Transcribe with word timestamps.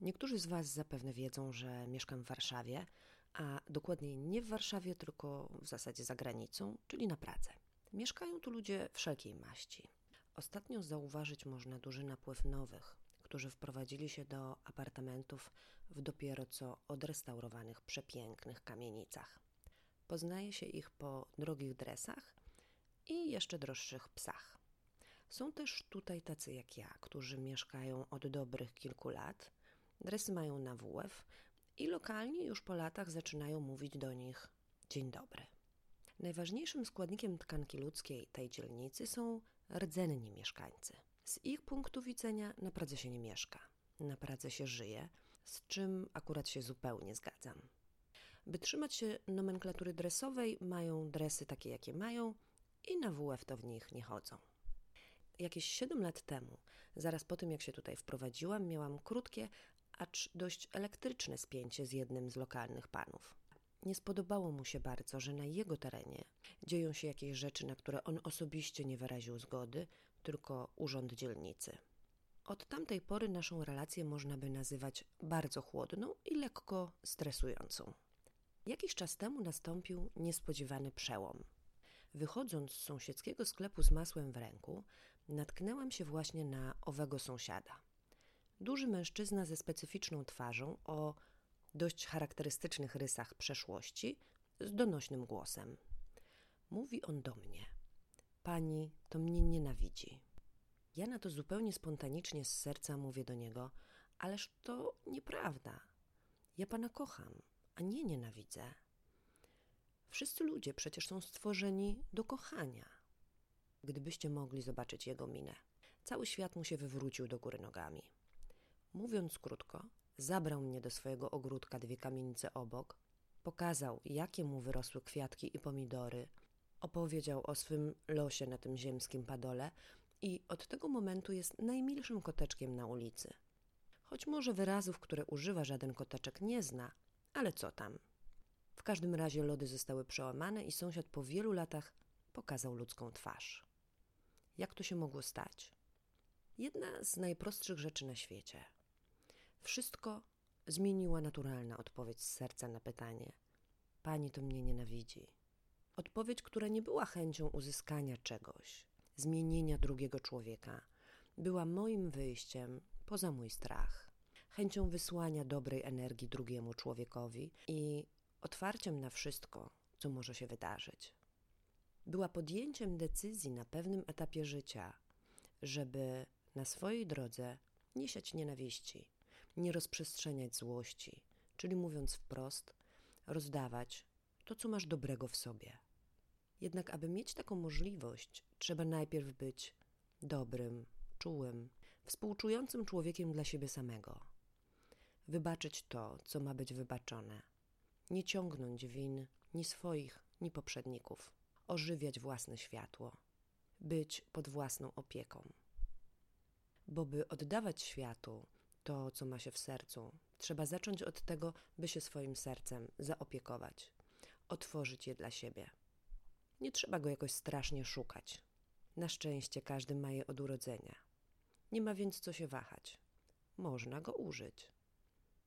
Niektórzy 0.00 0.38
z 0.38 0.46
Was 0.46 0.66
zapewne 0.66 1.12
wiedzą, 1.12 1.52
że 1.52 1.86
mieszkam 1.86 2.22
w 2.22 2.26
Warszawie, 2.26 2.86
a 3.32 3.60
dokładniej 3.70 4.18
nie 4.18 4.42
w 4.42 4.48
Warszawie, 4.48 4.94
tylko 4.94 5.48
w 5.62 5.68
zasadzie 5.68 6.04
za 6.04 6.14
granicą, 6.14 6.78
czyli 6.86 7.06
na 7.06 7.16
Pradze. 7.16 7.50
Mieszkają 7.92 8.40
tu 8.40 8.50
ludzie 8.50 8.88
wszelkiej 8.92 9.34
maści. 9.34 9.90
Ostatnio 10.36 10.82
zauważyć 10.82 11.46
można 11.46 11.78
duży 11.78 12.04
napływ 12.04 12.44
nowych, 12.44 12.96
którzy 13.22 13.50
wprowadzili 13.50 14.08
się 14.08 14.24
do 14.24 14.56
apartamentów 14.64 15.50
w 15.90 16.02
dopiero 16.02 16.46
co 16.46 16.78
odrestaurowanych, 16.88 17.80
przepięknych 17.80 18.64
kamienicach. 18.64 19.40
Poznaje 20.08 20.52
się 20.52 20.66
ich 20.66 20.90
po 20.90 21.26
drogich 21.38 21.76
dresach 21.76 22.40
i 23.08 23.30
jeszcze 23.30 23.58
droższych 23.58 24.08
psach. 24.08 24.58
Są 25.28 25.52
też 25.52 25.84
tutaj 25.88 26.22
tacy 26.22 26.52
jak 26.52 26.76
ja, 26.76 26.94
którzy 27.00 27.38
mieszkają 27.38 28.08
od 28.10 28.26
dobrych 28.26 28.74
kilku 28.74 29.08
lat, 29.08 29.50
dresy 30.00 30.32
mają 30.32 30.58
na 30.58 30.74
WF 30.74 31.24
i 31.78 31.86
lokalnie 31.86 32.44
już 32.44 32.62
po 32.62 32.74
latach 32.74 33.10
zaczynają 33.10 33.60
mówić 33.60 33.92
do 33.96 34.12
nich 34.12 34.48
dzień 34.90 35.10
dobry. 35.10 35.46
Najważniejszym 36.18 36.86
składnikiem 36.86 37.38
tkanki 37.38 37.78
ludzkiej 37.78 38.26
tej 38.26 38.50
dzielnicy 38.50 39.06
są 39.06 39.40
rdzenni 39.78 40.32
mieszkańcy. 40.32 40.96
Z 41.24 41.44
ich 41.44 41.62
punktu 41.62 42.02
widzenia 42.02 42.54
na 42.58 42.70
Pradze 42.70 42.96
się 42.96 43.10
nie 43.10 43.20
mieszka, 43.20 43.60
na 44.00 44.16
Pradze 44.16 44.50
się 44.50 44.66
żyje, 44.66 45.08
z 45.44 45.66
czym 45.66 46.08
akurat 46.12 46.48
się 46.48 46.62
zupełnie 46.62 47.14
zgadzam. 47.14 47.62
By 48.46 48.58
trzymać 48.58 48.94
się 48.94 49.18
nomenklatury 49.28 49.94
dresowej, 49.94 50.58
mają 50.60 51.10
dresy 51.10 51.46
takie, 51.46 51.70
jakie 51.70 51.94
mają 51.94 52.34
i 52.88 52.96
na 52.98 53.12
WF 53.12 53.44
to 53.44 53.56
w 53.56 53.64
nich 53.64 53.92
nie 53.92 54.02
chodzą. 54.02 54.38
Jakieś 55.38 55.64
7 55.64 56.02
lat 56.02 56.22
temu, 56.22 56.58
zaraz 56.96 57.24
po 57.24 57.36
tym 57.36 57.50
jak 57.50 57.62
się 57.62 57.72
tutaj 57.72 57.96
wprowadziłam, 57.96 58.66
miałam 58.66 58.98
krótkie, 58.98 59.48
acz 60.00 60.28
dość 60.34 60.68
elektryczne 60.72 61.38
spięcie 61.38 61.86
z 61.86 61.92
jednym 61.92 62.30
z 62.30 62.36
lokalnych 62.36 62.88
panów. 62.88 63.34
Nie 63.82 63.94
spodobało 63.94 64.52
mu 64.52 64.64
się 64.64 64.80
bardzo, 64.80 65.20
że 65.20 65.32
na 65.32 65.44
jego 65.44 65.76
terenie 65.76 66.24
dzieją 66.66 66.92
się 66.92 67.06
jakieś 67.06 67.36
rzeczy, 67.36 67.66
na 67.66 67.76
które 67.76 68.04
on 68.04 68.20
osobiście 68.24 68.84
nie 68.84 68.96
wyraził 68.96 69.38
zgody, 69.38 69.86
tylko 70.22 70.72
urząd 70.76 71.12
dzielnicy. 71.12 71.78
Od 72.44 72.68
tamtej 72.68 73.00
pory 73.00 73.28
naszą 73.28 73.64
relację 73.64 74.04
można 74.04 74.36
by 74.36 74.50
nazywać 74.50 75.04
bardzo 75.22 75.62
chłodną 75.62 76.14
i 76.24 76.34
lekko 76.34 76.92
stresującą. 77.04 77.94
Jakiś 78.66 78.94
czas 78.94 79.16
temu 79.16 79.40
nastąpił 79.40 80.10
niespodziewany 80.16 80.92
przełom. 80.92 81.44
Wychodząc 82.14 82.72
z 82.72 82.82
sąsiedzkiego 82.82 83.44
sklepu 83.44 83.82
z 83.82 83.90
masłem 83.90 84.32
w 84.32 84.36
ręku, 84.36 84.84
natknęłam 85.28 85.90
się 85.90 86.04
właśnie 86.04 86.44
na 86.44 86.74
owego 86.80 87.18
sąsiada. 87.18 87.89
Duży 88.60 88.86
mężczyzna 88.86 89.44
ze 89.44 89.56
specyficzną 89.56 90.24
twarzą 90.24 90.78
o 90.84 91.14
dość 91.74 92.06
charakterystycznych 92.06 92.94
rysach 92.94 93.34
przeszłości, 93.34 94.18
z 94.60 94.74
donośnym 94.74 95.26
głosem. 95.26 95.76
Mówi 96.70 97.02
on 97.02 97.22
do 97.22 97.34
mnie: 97.34 97.66
Pani 98.42 98.92
to 99.08 99.18
mnie 99.18 99.42
nienawidzi. 99.42 100.20
Ja 100.96 101.06
na 101.06 101.18
to 101.18 101.30
zupełnie 101.30 101.72
spontanicznie 101.72 102.44
z 102.44 102.60
serca 102.60 102.96
mówię 102.96 103.24
do 103.24 103.34
niego: 103.34 103.70
Ależ 104.18 104.50
to 104.62 104.94
nieprawda. 105.06 105.80
Ja 106.58 106.66
pana 106.66 106.88
kocham, 106.88 107.42
a 107.74 107.82
nie 107.82 108.04
nienawidzę. 108.04 108.74
Wszyscy 110.08 110.44
ludzie 110.44 110.74
przecież 110.74 111.06
są 111.06 111.20
stworzeni 111.20 112.04
do 112.12 112.24
kochania. 112.24 112.88
Gdybyście 113.84 114.30
mogli 114.30 114.62
zobaczyć 114.62 115.06
jego 115.06 115.26
minę, 115.26 115.54
cały 116.04 116.26
świat 116.26 116.56
mu 116.56 116.64
się 116.64 116.76
wywrócił 116.76 117.28
do 117.28 117.38
góry 117.38 117.58
nogami. 117.58 118.02
Mówiąc 118.94 119.38
krótko, 119.38 119.86
zabrał 120.18 120.60
mnie 120.60 120.80
do 120.80 120.90
swojego 120.90 121.30
ogródka 121.30 121.78
dwie 121.78 121.96
kamienice 121.96 122.54
obok, 122.54 122.96
pokazał, 123.42 124.00
jakie 124.04 124.44
mu 124.44 124.60
wyrosły 124.60 125.00
kwiatki 125.00 125.56
i 125.56 125.60
pomidory, 125.60 126.28
opowiedział 126.80 127.42
o 127.44 127.54
swym 127.54 127.94
losie 128.08 128.46
na 128.46 128.58
tym 128.58 128.76
ziemskim 128.76 129.26
padole 129.26 129.70
i 130.22 130.40
od 130.48 130.66
tego 130.66 130.88
momentu 130.88 131.32
jest 131.32 131.58
najmilszym 131.58 132.22
koteczkiem 132.22 132.76
na 132.76 132.86
ulicy. 132.86 133.32
Choć 134.04 134.26
może 134.26 134.52
wyrazów, 134.52 134.98
które 134.98 135.26
używa 135.26 135.64
żaden 135.64 135.94
koteczek 135.94 136.40
nie 136.40 136.62
zna, 136.62 136.92
ale 137.32 137.52
co 137.52 137.72
tam. 137.72 137.98
W 138.74 138.82
każdym 138.82 139.14
razie 139.14 139.42
lody 139.42 139.66
zostały 139.66 140.04
przełamane 140.04 140.64
i 140.64 140.72
sąsiad 140.72 141.06
po 141.06 141.24
wielu 141.24 141.52
latach 141.52 141.92
pokazał 142.32 142.74
ludzką 142.74 143.12
twarz. 143.12 143.66
Jak 144.58 144.74
to 144.74 144.82
się 144.82 144.96
mogło 144.96 145.22
stać? 145.22 145.74
Jedna 146.58 147.04
z 147.04 147.16
najprostszych 147.16 147.78
rzeczy 147.78 148.06
na 148.06 148.14
świecie– 148.14 148.64
wszystko 149.62 150.22
zmieniła 150.66 151.20
naturalna 151.20 151.76
odpowiedź 151.78 152.22
z 152.22 152.32
serca 152.32 152.68
na 152.68 152.80
pytanie: 152.80 153.32
Pani 154.02 154.30
to 154.30 154.42
mnie 154.42 154.62
nienawidzi. 154.62 155.26
Odpowiedź, 155.96 156.42
która 156.42 156.68
nie 156.68 156.82
była 156.82 157.04
chęcią 157.04 157.48
uzyskania 157.48 158.16
czegoś, 158.16 158.86
zmienienia 159.16 159.78
drugiego 159.78 160.20
człowieka, 160.20 160.80
była 161.38 161.64
moim 161.64 162.10
wyjściem 162.10 162.80
poza 163.06 163.32
mój 163.32 163.50
strach, 163.50 164.10
chęcią 164.48 164.88
wysłania 164.88 165.44
dobrej 165.44 165.82
energii 165.82 166.28
drugiemu 166.28 166.74
człowiekowi 166.74 167.52
i 167.68 168.06
otwarciem 168.40 169.00
na 169.00 169.10
wszystko, 169.10 169.70
co 169.98 170.08
może 170.08 170.34
się 170.34 170.46
wydarzyć. 170.46 171.14
Była 172.06 172.28
podjęciem 172.28 172.98
decyzji 172.98 173.50
na 173.50 173.64
pewnym 173.64 174.04
etapie 174.06 174.44
życia, 174.44 174.92
żeby 175.62 176.26
na 176.54 176.64
swojej 176.64 177.06
drodze 177.06 177.58
nie 177.96 178.08
siać 178.08 178.34
nienawiści, 178.34 179.06
nie 179.60 179.72
rozprzestrzeniać 179.72 180.56
złości, 180.56 181.22
czyli 181.56 181.76
mówiąc 181.76 182.14
wprost, 182.14 182.74
rozdawać 183.26 184.06
to, 184.44 184.54
co 184.54 184.68
masz 184.68 184.86
dobrego 184.86 185.28
w 185.28 185.36
sobie. 185.36 185.78
Jednak, 186.60 186.90
aby 186.90 187.08
mieć 187.08 187.34
taką 187.34 187.56
możliwość, 187.56 188.44
trzeba 188.58 188.84
najpierw 188.84 189.32
być 189.32 189.74
dobrym, 190.22 190.86
czułym, 191.18 191.70
współczującym 192.06 192.84
człowiekiem 192.84 193.32
dla 193.32 193.44
siebie 193.44 193.68
samego. 193.68 194.20
Wybaczyć 195.28 195.82
to, 195.88 196.18
co 196.24 196.40
ma 196.40 196.54
być 196.54 196.74
wybaczone. 196.74 197.42
Nie 198.10 198.24
ciągnąć 198.24 198.86
win 198.86 199.26
ni 199.54 199.64
swoich, 199.64 200.24
ni 200.40 200.50
poprzedników. 200.50 201.32
Ożywiać 201.66 202.20
własne 202.20 202.56
światło. 202.56 203.16
Być 203.80 204.20
pod 204.32 204.48
własną 204.48 204.94
opieką. 204.94 205.52
Bo 206.88 207.04
by 207.04 207.28
oddawać 207.28 207.82
światu 207.82 208.46
to, 208.84 209.10
co 209.10 209.26
ma 209.26 209.38
się 209.38 209.50
w 209.50 209.58
sercu. 209.58 210.12
Trzeba 210.38 210.66
zacząć 210.66 211.02
od 211.02 211.20
tego, 211.20 211.52
by 211.78 211.88
się 211.88 212.00
swoim 212.00 212.36
sercem 212.36 212.88
zaopiekować, 212.98 213.90
otworzyć 214.48 215.06
je 215.06 215.14
dla 215.14 215.30
siebie. 215.30 215.70
Nie 216.60 216.72
trzeba 216.72 217.00
go 217.00 217.08
jakoś 217.08 217.32
strasznie 217.32 217.84
szukać. 217.84 218.42
Na 218.96 219.08
szczęście 219.08 219.62
każdy 219.62 219.94
ma 219.94 220.12
je 220.12 220.26
od 220.26 220.40
urodzenia. 220.40 220.94
Nie 221.72 221.80
ma 221.80 221.94
więc 221.94 222.20
co 222.20 222.32
się 222.32 222.48
wahać. 222.48 223.00
Można 223.56 224.00
go 224.00 224.12
użyć. 224.12 224.70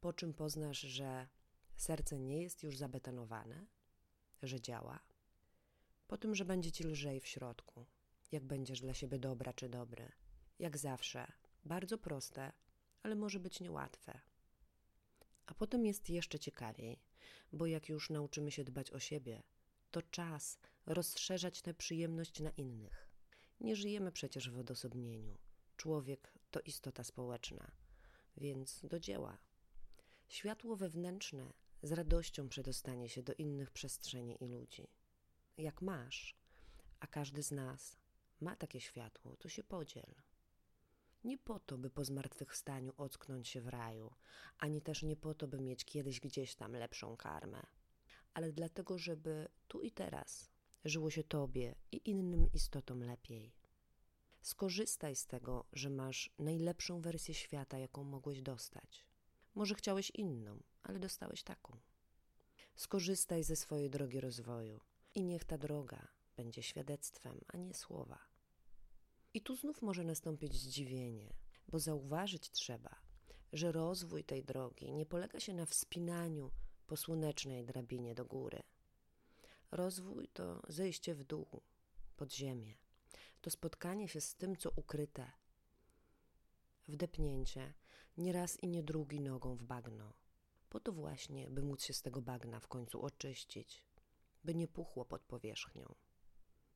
Po 0.02 0.14
czym 0.14 0.34
poznasz, 0.34 0.80
że 0.80 1.28
serce 1.76 2.20
nie 2.20 2.42
jest 2.42 2.64
już 2.64 2.78
zabetonowane, 2.78 3.66
że 4.44 4.62
działa. 4.62 5.00
Po 6.08 6.18
tym, 6.18 6.36
że 6.36 6.46
będzie 6.46 6.72
ci 6.72 6.84
lżej 6.84 7.20
w 7.20 7.28
środku, 7.28 7.86
jak 8.32 8.44
będziesz 8.44 8.82
dla 8.82 8.94
siebie 8.94 9.20
dobra 9.20 9.54
czy 9.54 9.70
dobry. 9.70 10.12
Jak 10.60 10.78
zawsze, 10.78 11.32
bardzo 11.66 11.98
proste, 11.98 12.52
ale 13.04 13.16
może 13.16 13.40
być 13.40 13.60
niełatwe. 13.60 14.20
A 15.46 15.54
potem 15.54 15.86
jest 15.86 16.10
jeszcze 16.10 16.40
ciekawiej, 16.40 17.00
bo 17.54 17.66
jak 17.66 17.90
już 17.90 18.10
nauczymy 18.10 18.52
się 18.52 18.64
dbać 18.64 18.92
o 18.92 19.00
siebie, 19.00 19.44
to 19.92 20.02
czas 20.02 20.60
rozszerzać 20.86 21.62
tę 21.62 21.74
przyjemność 21.74 22.40
na 22.40 22.50
innych. 22.50 23.10
Nie 23.60 23.76
żyjemy 23.76 24.12
przecież 24.12 24.50
w 24.50 24.58
odosobnieniu. 24.58 25.38
Człowiek 25.78 26.34
to 26.52 26.60
istota 26.60 27.04
społeczna, 27.04 27.72
więc 28.38 28.82
do 28.84 29.00
dzieła. 29.00 29.38
Światło 30.28 30.76
wewnętrzne 30.76 31.54
z 31.84 31.92
radością 31.92 32.50
przedostanie 32.50 33.10
się 33.10 33.24
do 33.24 33.34
innych 33.34 33.72
przestrzeni 33.72 34.38
i 34.44 34.48
ludzi. 34.48 34.88
Jak 35.58 35.82
masz, 35.82 36.36
a 37.00 37.08
każdy 37.08 37.44
z 37.44 37.52
nas 37.52 37.98
ma 38.40 38.56
takie 38.56 38.82
światło, 38.82 39.36
to 39.36 39.50
się 39.50 39.64
podziel 39.64 40.16
nie 41.24 41.38
po 41.38 41.60
to, 41.60 41.78
by 41.78 41.90
po 41.90 42.06
zmartwychwstaniu 42.06 42.94
ocknąć 42.98 43.48
się 43.48 43.62
w 43.62 43.68
raju, 43.68 44.14
ani 44.58 44.82
też 44.82 45.04
nie 45.04 45.16
po 45.16 45.34
to, 45.34 45.48
by 45.48 45.60
mieć 45.60 45.86
kiedyś 45.86 46.20
gdzieś 46.20 46.56
tam 46.56 46.72
lepszą 46.72 47.18
karmę, 47.18 47.64
ale 48.34 48.52
dlatego, 48.52 48.98
żeby 48.98 49.48
tu 49.68 49.82
i 49.82 49.92
teraz 49.92 50.50
żyło 50.86 51.10
się 51.10 51.24
Tobie 51.24 51.76
i 51.92 52.10
innym 52.10 52.52
istotom 52.54 53.04
lepiej. 53.04 53.54
Skorzystaj 54.42 55.16
z 55.16 55.26
tego, 55.26 55.66
że 55.74 55.90
masz 55.90 56.34
najlepszą 56.40 57.02
wersję 57.02 57.34
świata, 57.34 57.78
jaką 57.78 58.04
mogłeś 58.04 58.42
dostać. 58.42 59.06
Może 59.56 59.76
chciałeś 59.76 60.10
inną, 60.10 60.60
ale 60.84 61.00
dostałeś 61.00 61.44
taką. 61.44 61.78
Skorzystaj 62.76 63.44
ze 63.44 63.56
swojej 63.56 63.90
drogi 63.90 64.22
rozwoju 64.22 64.80
i 65.16 65.24
niech 65.24 65.44
ta 65.44 65.58
droga 65.58 66.08
będzie 66.38 66.64
świadectwem, 66.64 67.42
a 67.48 67.58
nie 67.58 67.74
słowa. 67.74 68.33
I 69.34 69.42
tu 69.42 69.56
znów 69.56 69.82
może 69.82 70.04
nastąpić 70.04 70.54
zdziwienie, 70.54 71.34
bo 71.68 71.80
zauważyć 71.80 72.50
trzeba, 72.52 72.96
że 73.54 73.72
rozwój 73.72 74.24
tej 74.24 74.44
drogi 74.44 74.94
nie 74.94 75.06
polega 75.06 75.40
się 75.40 75.54
na 75.54 75.66
wspinaniu 75.66 76.52
po 76.88 76.98
słonecznej 76.98 77.66
drabinie 77.66 78.16
do 78.16 78.26
góry. 78.26 78.64
Rozwój 79.72 80.28
to 80.28 80.62
zejście 80.68 81.16
w 81.16 81.24
dół, 81.24 81.62
pod 82.16 82.34
ziemię, 82.34 82.74
to 83.42 83.50
spotkanie 83.50 84.08
się 84.08 84.22
z 84.22 84.36
tym, 84.36 84.58
co 84.58 84.72
ukryte, 84.76 85.32
wdepnięcie 86.88 87.74
nie 88.18 88.34
raz 88.34 88.64
i 88.64 88.68
nie 88.68 88.84
drugi 88.84 89.22
nogą 89.22 89.56
w 89.56 89.64
bagno. 89.64 90.14
Po 90.70 90.80
to 90.80 90.92
właśnie, 90.92 91.50
by 91.50 91.62
móc 91.62 91.84
się 91.84 91.94
z 91.94 92.02
tego 92.02 92.22
bagna 92.22 92.60
w 92.60 92.68
końcu 92.68 93.02
oczyścić, 93.02 93.86
by 94.44 94.56
nie 94.56 94.68
puchło 94.68 95.06
pod 95.06 95.22
powierzchnią, 95.22 95.96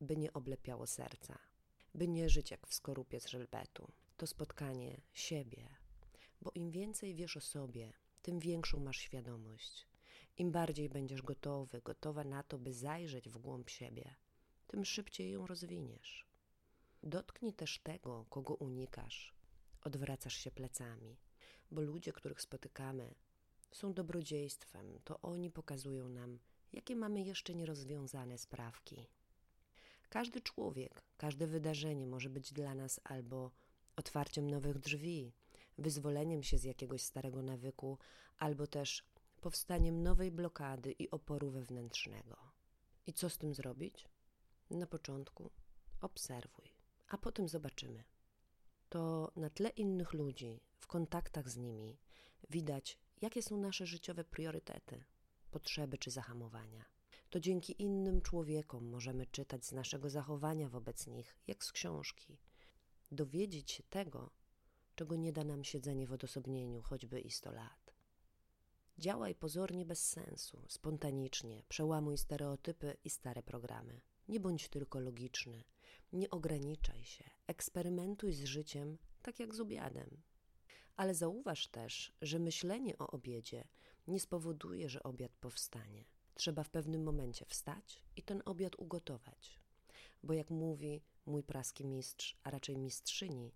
by 0.00 0.16
nie 0.16 0.32
oblepiało 0.32 0.86
serca, 0.86 1.38
by 1.98 2.08
nie 2.08 2.28
żyć 2.28 2.50
jak 2.50 2.66
w 2.66 2.74
skorupie 2.74 3.20
z 3.20 3.26
żelbetu. 3.26 3.92
To 4.16 4.26
spotkanie 4.26 5.00
siebie, 5.12 5.68
bo 6.42 6.50
im 6.54 6.70
więcej 6.70 7.14
wiesz 7.14 7.36
o 7.36 7.40
sobie, 7.40 7.92
tym 8.22 8.38
większą 8.38 8.80
masz 8.80 8.98
świadomość. 8.98 9.86
Im 10.36 10.52
bardziej 10.52 10.88
będziesz 10.88 11.22
gotowy, 11.22 11.80
gotowa 11.84 12.24
na 12.24 12.42
to, 12.42 12.58
by 12.58 12.74
zajrzeć 12.74 13.28
w 13.28 13.38
głąb 13.38 13.70
siebie, 13.70 14.14
tym 14.66 14.84
szybciej 14.84 15.30
ją 15.30 15.46
rozwiniesz. 15.46 16.26
Dotknij 17.02 17.52
też 17.52 17.78
tego, 17.78 18.26
kogo 18.30 18.54
unikasz. 18.54 19.34
Odwracasz 19.84 20.34
się 20.34 20.50
plecami, 20.50 21.16
bo 21.70 21.80
ludzie, 21.80 22.12
których 22.12 22.42
spotykamy, 22.42 23.14
są 23.72 23.94
dobrodziejstwem. 23.94 24.98
To 25.04 25.20
oni 25.20 25.50
pokazują 25.50 26.08
nam, 26.08 26.38
jakie 26.72 26.96
mamy 26.96 27.22
jeszcze 27.22 27.54
nierozwiązane 27.54 28.38
sprawki. 28.38 29.06
Każdy 30.08 30.40
człowiek, 30.40 31.02
każde 31.16 31.46
wydarzenie 31.46 32.06
może 32.06 32.30
być 32.30 32.52
dla 32.52 32.74
nas 32.74 33.00
albo 33.04 33.50
otwarciem 33.96 34.50
nowych 34.50 34.78
drzwi, 34.78 35.32
wyzwoleniem 35.78 36.42
się 36.42 36.58
z 36.58 36.64
jakiegoś 36.64 37.02
starego 37.02 37.42
nawyku, 37.42 37.98
albo 38.38 38.66
też 38.66 39.04
powstaniem 39.40 40.02
nowej 40.02 40.30
blokady 40.30 40.92
i 40.92 41.10
oporu 41.10 41.50
wewnętrznego. 41.50 42.36
I 43.06 43.12
co 43.12 43.30
z 43.30 43.38
tym 43.38 43.54
zrobić? 43.54 44.08
Na 44.70 44.86
początku 44.86 45.50
obserwuj, 46.00 46.72
a 47.08 47.18
potem 47.18 47.48
zobaczymy. 47.48 48.04
To 48.88 49.32
na 49.36 49.50
tle 49.50 49.68
innych 49.68 50.12
ludzi, 50.12 50.60
w 50.78 50.86
kontaktach 50.86 51.50
z 51.50 51.56
nimi, 51.56 51.98
widać, 52.50 52.98
jakie 53.20 53.42
są 53.42 53.56
nasze 53.56 53.86
życiowe 53.86 54.24
priorytety, 54.24 55.04
potrzeby 55.50 55.98
czy 55.98 56.10
zahamowania. 56.10 56.84
To 57.30 57.40
dzięki 57.40 57.82
innym 57.82 58.20
człowiekom 58.20 58.88
możemy 58.88 59.26
czytać 59.26 59.66
z 59.66 59.72
naszego 59.72 60.10
zachowania 60.10 60.68
wobec 60.68 61.06
nich, 61.06 61.36
jak 61.46 61.64
z 61.64 61.72
książki, 61.72 62.38
dowiedzieć 63.12 63.70
się 63.70 63.82
tego, 63.82 64.30
czego 64.94 65.16
nie 65.16 65.32
da 65.32 65.44
nam 65.44 65.64
siedzenie 65.64 66.06
w 66.06 66.12
odosobnieniu 66.12 66.82
choćby 66.82 67.20
i 67.20 67.30
sto 67.30 67.52
lat. 67.52 67.94
Działaj 68.98 69.34
pozornie 69.34 69.86
bez 69.86 70.08
sensu, 70.08 70.64
spontanicznie, 70.68 71.62
przełamuj 71.68 72.18
stereotypy 72.18 72.96
i 73.04 73.10
stare 73.10 73.42
programy. 73.42 74.00
Nie 74.28 74.40
bądź 74.40 74.68
tylko 74.68 75.00
logiczny, 75.00 75.64
nie 76.12 76.30
ograniczaj 76.30 77.04
się, 77.04 77.24
eksperymentuj 77.46 78.32
z 78.32 78.44
życiem 78.44 78.98
tak 79.22 79.40
jak 79.40 79.54
z 79.54 79.60
obiadem. 79.60 80.22
Ale 80.96 81.14
zauważ 81.14 81.68
też, 81.68 82.12
że 82.22 82.38
myślenie 82.38 82.98
o 82.98 83.10
obiedzie 83.10 83.68
nie 84.06 84.20
spowoduje, 84.20 84.88
że 84.88 85.02
obiad 85.02 85.32
powstanie. 85.40 86.04
Trzeba 86.38 86.64
w 86.64 86.70
pewnym 86.70 87.02
momencie 87.02 87.44
wstać 87.44 88.02
i 88.16 88.22
ten 88.22 88.42
obiad 88.44 88.76
ugotować. 88.78 89.60
Bo 90.22 90.32
jak 90.32 90.50
mówi 90.50 91.02
mój 91.26 91.42
praski 91.42 91.84
mistrz, 91.84 92.36
a 92.42 92.50
raczej 92.50 92.76
mistrzyni, 92.76 93.52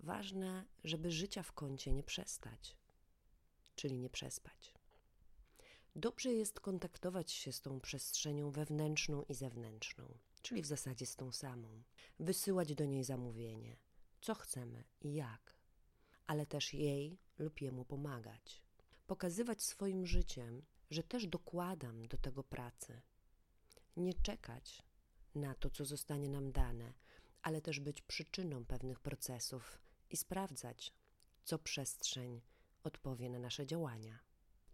ważne, 0.00 0.64
żeby 0.84 1.10
życia 1.10 1.42
w 1.42 1.52
kącie 1.52 1.92
nie 1.92 2.02
przestać, 2.02 2.76
czyli 3.76 3.98
nie 3.98 4.10
przespać. 4.10 4.74
Dobrze 5.96 6.32
jest 6.32 6.60
kontaktować 6.60 7.32
się 7.32 7.52
z 7.52 7.60
tą 7.60 7.80
przestrzenią 7.80 8.50
wewnętrzną 8.50 9.24
i 9.28 9.34
zewnętrzną, 9.34 10.18
czyli 10.42 10.62
w 10.62 10.66
zasadzie 10.66 11.06
z 11.06 11.16
tą 11.16 11.32
samą, 11.32 11.82
wysyłać 12.18 12.74
do 12.74 12.84
niej 12.84 13.04
zamówienie, 13.04 13.76
co 14.20 14.34
chcemy 14.34 14.84
i 15.00 15.14
jak, 15.14 15.56
ale 16.26 16.46
też 16.46 16.74
jej 16.74 17.18
lub 17.38 17.60
jemu 17.60 17.84
pomagać. 17.84 18.62
Pokazywać 19.06 19.62
swoim 19.62 20.06
życiem, 20.06 20.62
że 20.90 21.02
też 21.02 21.26
dokładam 21.26 22.08
do 22.08 22.18
tego 22.18 22.44
pracy. 22.44 23.02
Nie 23.96 24.14
czekać 24.14 24.82
na 25.34 25.54
to, 25.54 25.70
co 25.70 25.84
zostanie 25.84 26.28
nam 26.28 26.52
dane, 26.52 26.94
ale 27.42 27.60
też 27.60 27.80
być 27.80 28.02
przyczyną 28.02 28.64
pewnych 28.64 29.00
procesów 29.00 29.78
i 30.10 30.16
sprawdzać, 30.16 30.92
co 31.44 31.58
przestrzeń 31.58 32.40
odpowie 32.84 33.30
na 33.30 33.38
nasze 33.38 33.66
działania. 33.66 34.18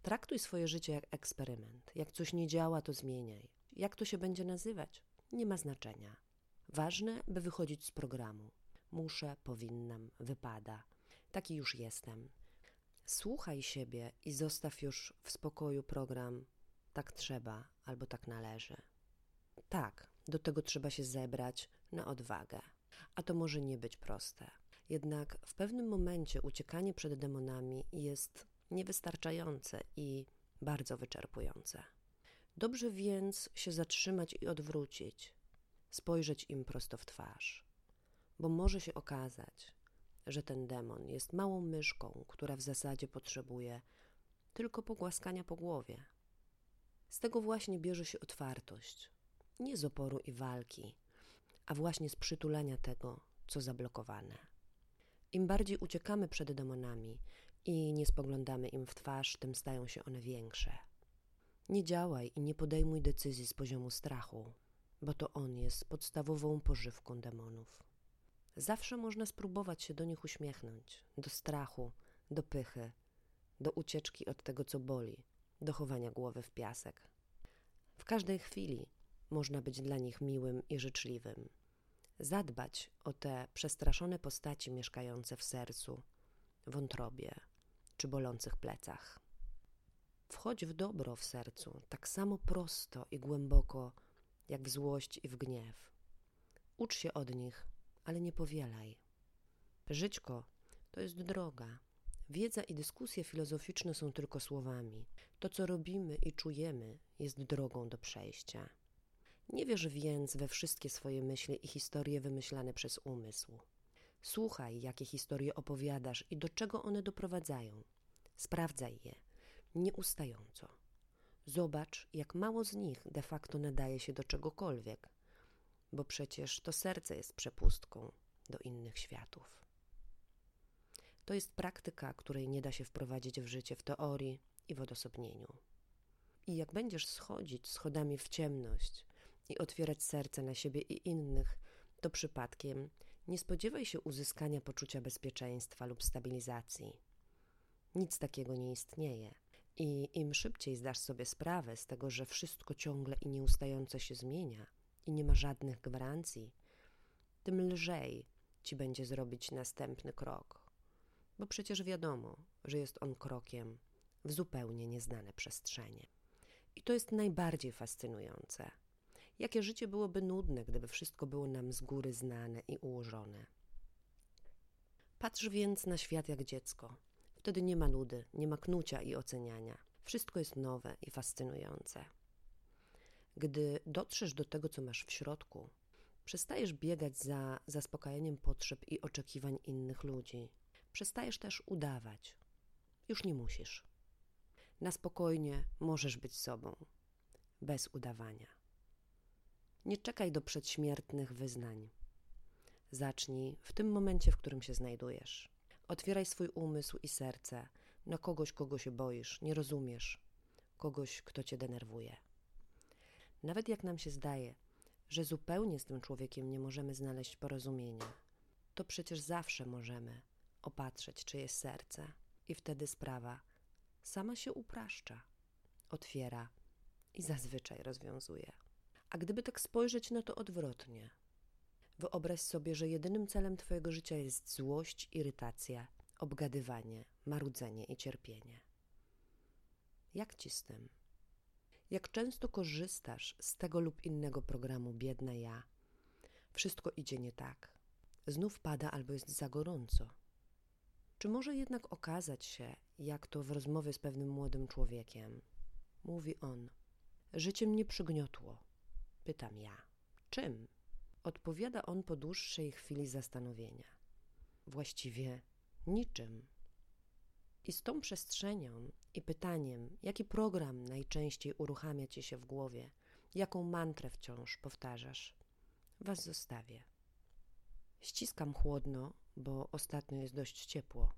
Traktuj 0.01 0.39
swoje 0.39 0.67
życie 0.67 0.93
jak 0.93 1.05
eksperyment. 1.11 1.91
Jak 1.95 2.11
coś 2.11 2.33
nie 2.33 2.47
działa, 2.47 2.81
to 2.81 2.93
zmieniaj. 2.93 3.49
Jak 3.75 3.95
to 3.95 4.05
się 4.05 4.17
będzie 4.17 4.43
nazywać? 4.43 5.03
Nie 5.31 5.45
ma 5.45 5.57
znaczenia. 5.57 6.15
Ważne, 6.69 7.21
by 7.27 7.41
wychodzić 7.41 7.85
z 7.85 7.91
programu. 7.91 8.51
Muszę, 8.91 9.35
powinnam, 9.43 10.11
wypada. 10.19 10.83
Taki 11.31 11.55
już 11.55 11.75
jestem. 11.75 12.29
Słuchaj 13.05 13.63
siebie 13.63 14.11
i 14.25 14.31
zostaw 14.31 14.81
już 14.81 15.13
w 15.23 15.31
spokoju 15.31 15.83
program 15.83 16.45
tak 16.93 17.11
trzeba 17.11 17.67
albo 17.85 18.05
tak 18.05 18.27
należy. 18.27 18.77
Tak, 19.69 20.07
do 20.27 20.39
tego 20.39 20.61
trzeba 20.61 20.89
się 20.89 21.03
zebrać 21.03 21.69
na 21.91 22.05
odwagę. 22.05 22.61
A 23.15 23.23
to 23.23 23.33
może 23.33 23.61
nie 23.61 23.77
być 23.77 23.97
proste. 23.97 24.51
Jednak 24.89 25.37
w 25.45 25.53
pewnym 25.53 25.87
momencie 25.87 26.41
uciekanie 26.41 26.93
przed 26.93 27.13
demonami 27.13 27.83
jest 27.91 28.47
niewystarczające 28.71 29.81
i 29.95 30.25
bardzo 30.61 30.97
wyczerpujące. 30.97 31.83
Dobrze 32.57 32.91
więc 32.91 33.49
się 33.55 33.71
zatrzymać 33.71 34.35
i 34.41 34.47
odwrócić, 34.47 35.33
spojrzeć 35.89 36.45
im 36.49 36.65
prosto 36.65 36.97
w 36.97 37.05
twarz, 37.05 37.65
bo 38.39 38.49
może 38.49 38.81
się 38.81 38.93
okazać, 38.93 39.73
że 40.27 40.43
ten 40.43 40.67
demon 40.67 41.07
jest 41.07 41.33
małą 41.33 41.61
myszką, 41.61 42.25
która 42.27 42.55
w 42.55 42.61
zasadzie 42.61 43.07
potrzebuje 43.07 43.81
tylko 44.53 44.83
pogłaskania 44.83 45.43
po 45.43 45.55
głowie. 45.55 46.05
Z 47.09 47.19
tego 47.19 47.41
właśnie 47.41 47.79
bierze 47.79 48.05
się 48.05 48.19
otwartość, 48.19 49.11
nie 49.59 49.77
z 49.77 49.85
oporu 49.85 50.19
i 50.19 50.33
walki, 50.33 50.95
a 51.65 51.73
właśnie 51.73 52.09
z 52.09 52.15
przytulania 52.15 52.77
tego, 52.77 53.19
co 53.47 53.61
zablokowane. 53.61 54.37
Im 55.31 55.47
bardziej 55.47 55.77
uciekamy 55.77 56.27
przed 56.27 56.51
demonami 56.51 57.19
i 57.65 57.93
nie 57.93 58.05
spoglądamy 58.05 58.67
im 58.67 58.85
w 58.85 58.95
twarz, 58.95 59.37
tym 59.39 59.55
stają 59.55 59.87
się 59.87 60.05
one 60.05 60.21
większe. 60.21 60.77
Nie 61.69 61.83
działaj 61.83 62.31
i 62.35 62.41
nie 62.41 62.55
podejmuj 62.55 63.01
decyzji 63.01 63.47
z 63.47 63.53
poziomu 63.53 63.89
strachu, 63.89 64.53
bo 65.01 65.13
to 65.13 65.33
on 65.33 65.57
jest 65.57 65.85
podstawową 65.85 66.61
pożywką 66.61 67.21
demonów. 67.21 67.83
Zawsze 68.55 68.97
można 68.97 69.25
spróbować 69.25 69.83
się 69.83 69.93
do 69.93 70.05
nich 70.05 70.23
uśmiechnąć, 70.23 71.05
do 71.17 71.29
strachu, 71.29 71.91
do 72.31 72.43
pychy, 72.43 72.91
do 73.59 73.71
ucieczki 73.71 74.25
od 74.25 74.43
tego, 74.43 74.65
co 74.65 74.79
boli, 74.79 75.23
do 75.61 75.73
chowania 75.73 76.11
głowy 76.11 76.41
w 76.41 76.51
piasek. 76.51 77.01
W 77.97 78.05
każdej 78.05 78.39
chwili 78.39 78.89
można 79.29 79.61
być 79.61 79.81
dla 79.81 79.97
nich 79.97 80.21
miłym 80.21 80.61
i 80.69 80.79
życzliwym, 80.79 81.49
zadbać 82.19 82.91
o 83.03 83.13
te 83.13 83.47
przestraszone 83.53 84.19
postaci 84.19 84.71
mieszkające 84.71 85.37
w 85.37 85.43
sercu, 85.43 86.03
wątrobie 86.67 87.35
czy 87.97 88.07
bolących 88.07 88.57
plecach. 88.57 89.19
Wchodź 90.29 90.65
w 90.65 90.73
dobro 90.73 91.15
w 91.15 91.23
sercu, 91.23 91.81
tak 91.89 92.07
samo 92.07 92.37
prosto 92.37 93.07
i 93.11 93.19
głęboko, 93.19 93.91
jak 94.49 94.61
w 94.61 94.69
złość 94.69 95.19
i 95.23 95.29
w 95.29 95.35
gniew. 95.35 95.91
Ucz 96.77 96.95
się 96.95 97.13
od 97.13 97.35
nich, 97.35 97.67
ale 98.03 98.21
nie 98.21 98.31
powielaj. 98.31 98.97
Żyćko 99.89 100.43
to 100.91 101.01
jest 101.01 101.21
droga. 101.21 101.79
Wiedza 102.29 102.63
i 102.63 102.73
dyskusje 102.73 103.23
filozoficzne 103.23 103.93
są 103.93 104.11
tylko 104.11 104.39
słowami. 104.39 105.05
To, 105.39 105.49
co 105.49 105.65
robimy 105.65 106.15
i 106.15 106.33
czujemy, 106.33 106.97
jest 107.19 107.43
drogą 107.43 107.89
do 107.89 107.97
przejścia. 107.97 108.69
Nie 109.49 109.65
wierz 109.65 109.87
więc 109.87 110.37
we 110.37 110.47
wszystkie 110.47 110.89
swoje 110.89 111.23
myśli 111.23 111.65
i 111.65 111.67
historie 111.67 112.21
wymyślane 112.21 112.73
przez 112.73 112.99
umysł. 113.03 113.59
Słuchaj, 114.21 114.81
jakie 114.81 115.05
historie 115.05 115.55
opowiadasz 115.55 116.25
i 116.29 116.37
do 116.37 116.49
czego 116.49 116.83
one 116.83 117.03
doprowadzają. 117.03 117.83
Sprawdzaj 118.35 118.99
je, 119.03 119.15
nieustająco. 119.75 120.67
Zobacz, 121.45 122.07
jak 122.13 122.35
mało 122.35 122.63
z 122.63 122.73
nich 122.73 123.07
de 123.11 123.21
facto 123.21 123.59
nadaje 123.59 123.99
się 123.99 124.13
do 124.13 124.23
czegokolwiek, 124.23 125.09
bo 125.93 126.05
przecież 126.05 126.59
to 126.59 126.71
serce 126.71 127.15
jest 127.15 127.33
przepustką 127.33 128.11
do 128.49 128.57
innych 128.63 128.99
światów. 128.99 129.61
To 131.25 131.33
jest 131.33 131.53
praktyka, 131.53 132.13
której 132.13 132.49
nie 132.49 132.61
da 132.61 132.71
się 132.71 132.85
wprowadzić 132.85 133.41
w 133.41 133.47
życie 133.47 133.75
w 133.75 133.83
teorii 133.83 134.41
i 134.67 134.75
w 134.75 134.81
odosobnieniu. 134.81 135.47
I 136.47 136.55
jak 136.55 136.73
będziesz 136.73 137.07
schodzić 137.07 137.67
schodami 137.67 138.17
w 138.17 138.27
ciemność 138.27 139.05
i 139.49 139.57
otwierać 139.57 140.03
serce 140.03 140.43
na 140.43 140.55
siebie 140.55 140.81
i 140.81 141.09
innych, 141.09 141.59
to 142.01 142.09
przypadkiem 142.09 142.89
nie 143.27 143.37
spodziewaj 143.37 143.85
się 143.85 144.01
uzyskania 144.01 144.61
poczucia 144.61 145.01
bezpieczeństwa 145.01 145.85
lub 145.85 146.03
stabilizacji. 146.03 146.97
Nic 147.95 148.19
takiego 148.19 148.55
nie 148.55 148.71
istnieje. 148.71 149.35
I 149.77 150.09
im 150.13 150.33
szybciej 150.33 150.75
zdasz 150.75 150.97
sobie 150.97 151.25
sprawę 151.25 151.77
z 151.77 151.85
tego, 151.85 152.09
że 152.09 152.25
wszystko 152.25 152.75
ciągle 152.75 153.15
i 153.21 153.29
nieustająco 153.29 153.99
się 153.99 154.15
zmienia 154.15 154.65
i 155.05 155.11
nie 155.11 155.23
ma 155.23 155.35
żadnych 155.35 155.81
gwarancji, 155.81 156.51
tym 157.43 157.69
lżej 157.69 158.25
ci 158.63 158.75
będzie 158.75 159.05
zrobić 159.05 159.51
następny 159.51 160.13
krok. 160.13 160.61
Bo 161.39 161.47
przecież 161.47 161.83
wiadomo, 161.83 162.37
że 162.63 162.77
jest 162.77 162.97
on 163.01 163.15
krokiem 163.15 163.77
w 164.25 164.31
zupełnie 164.31 164.87
nieznane 164.87 165.33
przestrzenie. 165.33 166.07
I 166.75 166.81
to 166.81 166.93
jest 166.93 167.11
najbardziej 167.11 167.71
fascynujące. 167.71 168.71
Jakie 169.39 169.63
życie 169.63 169.87
byłoby 169.87 170.21
nudne, 170.21 170.65
gdyby 170.65 170.87
wszystko 170.87 171.27
było 171.27 171.47
nam 171.47 171.73
z 171.73 171.81
góry 171.81 172.13
znane 172.13 172.59
i 172.67 172.77
ułożone. 172.77 173.45
Patrz 175.19 175.49
więc 175.49 175.85
na 175.85 175.97
świat 175.97 176.29
jak 176.29 176.43
dziecko. 176.43 176.97
Wtedy 177.35 177.61
nie 177.61 177.75
ma 177.75 177.87
nudy, 177.87 178.25
nie 178.33 178.47
ma 178.47 178.57
knucia 178.57 179.01
i 179.01 179.15
oceniania. 179.15 179.77
Wszystko 180.03 180.39
jest 180.39 180.55
nowe 180.55 180.95
i 181.01 181.11
fascynujące. 181.11 182.05
Gdy 183.37 183.79
dotrzesz 183.85 184.33
do 184.33 184.45
tego, 184.45 184.69
co 184.69 184.81
masz 184.81 185.05
w 185.05 185.11
środku, 185.11 185.69
przestajesz 186.25 186.73
biegać 186.73 187.17
za 187.17 187.59
zaspokajaniem 187.67 188.37
potrzeb 188.37 188.91
i 188.91 189.01
oczekiwań 189.01 189.59
innych 189.63 190.03
ludzi. 190.03 190.49
Przestajesz 190.91 191.37
też 191.37 191.63
udawać. 191.65 192.35
Już 193.07 193.23
nie 193.23 193.33
musisz. 193.35 193.83
Na 194.81 194.91
spokojnie 194.91 195.65
możesz 195.79 196.17
być 196.17 196.35
sobą, 196.35 196.75
bez 197.61 197.87
udawania. 197.87 198.47
Nie 199.85 199.97
czekaj 199.97 200.31
do 200.31 200.41
przedśmiertnych 200.41 201.33
wyznań. 201.33 201.89
Zacznij 202.91 203.57
w 203.61 203.73
tym 203.73 203.91
momencie, 203.91 204.31
w 204.31 204.37
którym 204.37 204.61
się 204.61 204.73
znajdujesz. 204.73 205.49
Otwieraj 205.87 206.25
swój 206.25 206.49
umysł 206.49 206.97
i 207.03 207.07
serce 207.07 207.67
na 208.05 208.17
kogoś, 208.17 208.51
kogo 208.51 208.77
się 208.77 208.91
boisz, 208.91 209.41
nie 209.41 209.53
rozumiesz, 209.53 210.21
kogoś, 210.77 211.21
kto 211.21 211.43
cię 211.43 211.57
denerwuje. 211.57 212.15
Nawet 213.43 213.69
jak 213.69 213.83
nam 213.83 213.97
się 213.97 214.11
zdaje, 214.11 214.55
że 215.09 215.23
zupełnie 215.23 215.79
z 215.79 215.85
tym 215.85 216.01
człowiekiem 216.01 216.49
nie 216.49 216.59
możemy 216.59 216.95
znaleźć 216.95 217.35
porozumienia, 217.35 218.13
to 218.75 218.83
przecież 218.83 219.19
zawsze 219.19 219.65
możemy 219.65 220.21
opatrzeć 220.61 221.25
czyjeś 221.25 221.51
serce 221.51 222.11
i 222.47 222.55
wtedy 222.55 222.87
sprawa 222.87 223.39
sama 224.03 224.35
się 224.35 224.53
upraszcza, 224.53 225.21
otwiera 225.89 226.49
i 227.13 227.21
zazwyczaj 227.21 227.83
rozwiązuje. 227.83 228.51
A 229.09 229.17
gdyby 229.17 229.43
tak 229.43 229.61
spojrzeć 229.61 230.11
na 230.11 230.21
to 230.21 230.35
odwrotnie, 230.35 231.09
wyobraź 231.99 232.41
sobie, 232.41 232.75
że 232.75 232.87
jedynym 232.87 233.27
celem 233.27 233.57
Twojego 233.57 233.91
życia 233.91 234.15
jest 234.15 234.55
złość, 234.55 235.09
irytacja, 235.11 235.87
obgadywanie, 236.19 237.05
marudzenie 237.25 237.83
i 237.83 237.97
cierpienie. 237.97 238.59
Jak 240.13 240.35
ci 240.35 240.49
z 240.49 240.63
tym? 240.63 240.89
Jak 241.93 242.11
często 242.11 242.49
korzystasz 242.49 243.35
z 243.39 243.55
tego 243.55 243.79
lub 243.79 244.05
innego 244.05 244.41
programu 244.41 244.93
Biedna 244.93 245.33
ja? 245.33 245.63
Wszystko 246.53 246.91
idzie 246.97 247.19
nie 247.19 247.31
tak. 247.31 247.71
Znów 248.27 248.59
pada 248.59 248.91
albo 248.91 249.13
jest 249.13 249.29
za 249.29 249.49
gorąco. 249.49 250.09
Czy 251.17 251.29
może 251.29 251.55
jednak 251.55 251.93
okazać 251.93 252.45
się, 252.45 252.75
jak 252.99 253.27
to 253.27 253.43
w 253.43 253.51
rozmowie 253.51 253.93
z 253.93 253.99
pewnym 253.99 254.29
młodym 254.29 254.67
człowiekiem? 254.67 255.41
Mówi 256.03 256.39
on: 256.39 256.69
Życie 257.33 257.67
mnie 257.67 257.85
przygniotło. 257.85 258.63
Pytam 259.23 259.57
ja: 259.57 259.81
Czym? 260.29 260.67
Odpowiada 261.23 261.81
on 261.81 262.03
po 262.03 262.15
dłuższej 262.15 262.71
chwili 262.71 263.07
zastanowienia. 263.07 263.87
Właściwie 264.67 265.41
niczym. 265.87 266.45
I 267.65 267.71
z 267.71 267.81
tą 267.81 268.01
przestrzenią 268.01 268.91
i 269.13 269.21
pytaniem, 269.21 269.97
jaki 270.03 270.25
program 270.25 270.83
najczęściej 270.85 271.53
uruchamia 271.57 272.07
ci 272.07 272.23
się 272.23 272.37
w 272.37 272.45
głowie, 272.45 272.91
jaką 273.35 273.63
mantrę 273.63 274.09
wciąż 274.09 274.57
powtarzasz, 274.57 275.35
was 276.01 276.23
zostawię. 276.23 276.83
Ściskam 278.01 278.53
chłodno, 278.53 279.13
bo 279.37 279.69
ostatnio 279.71 280.21
jest 280.21 280.35
dość 280.35 280.65
ciepło. 280.65 281.13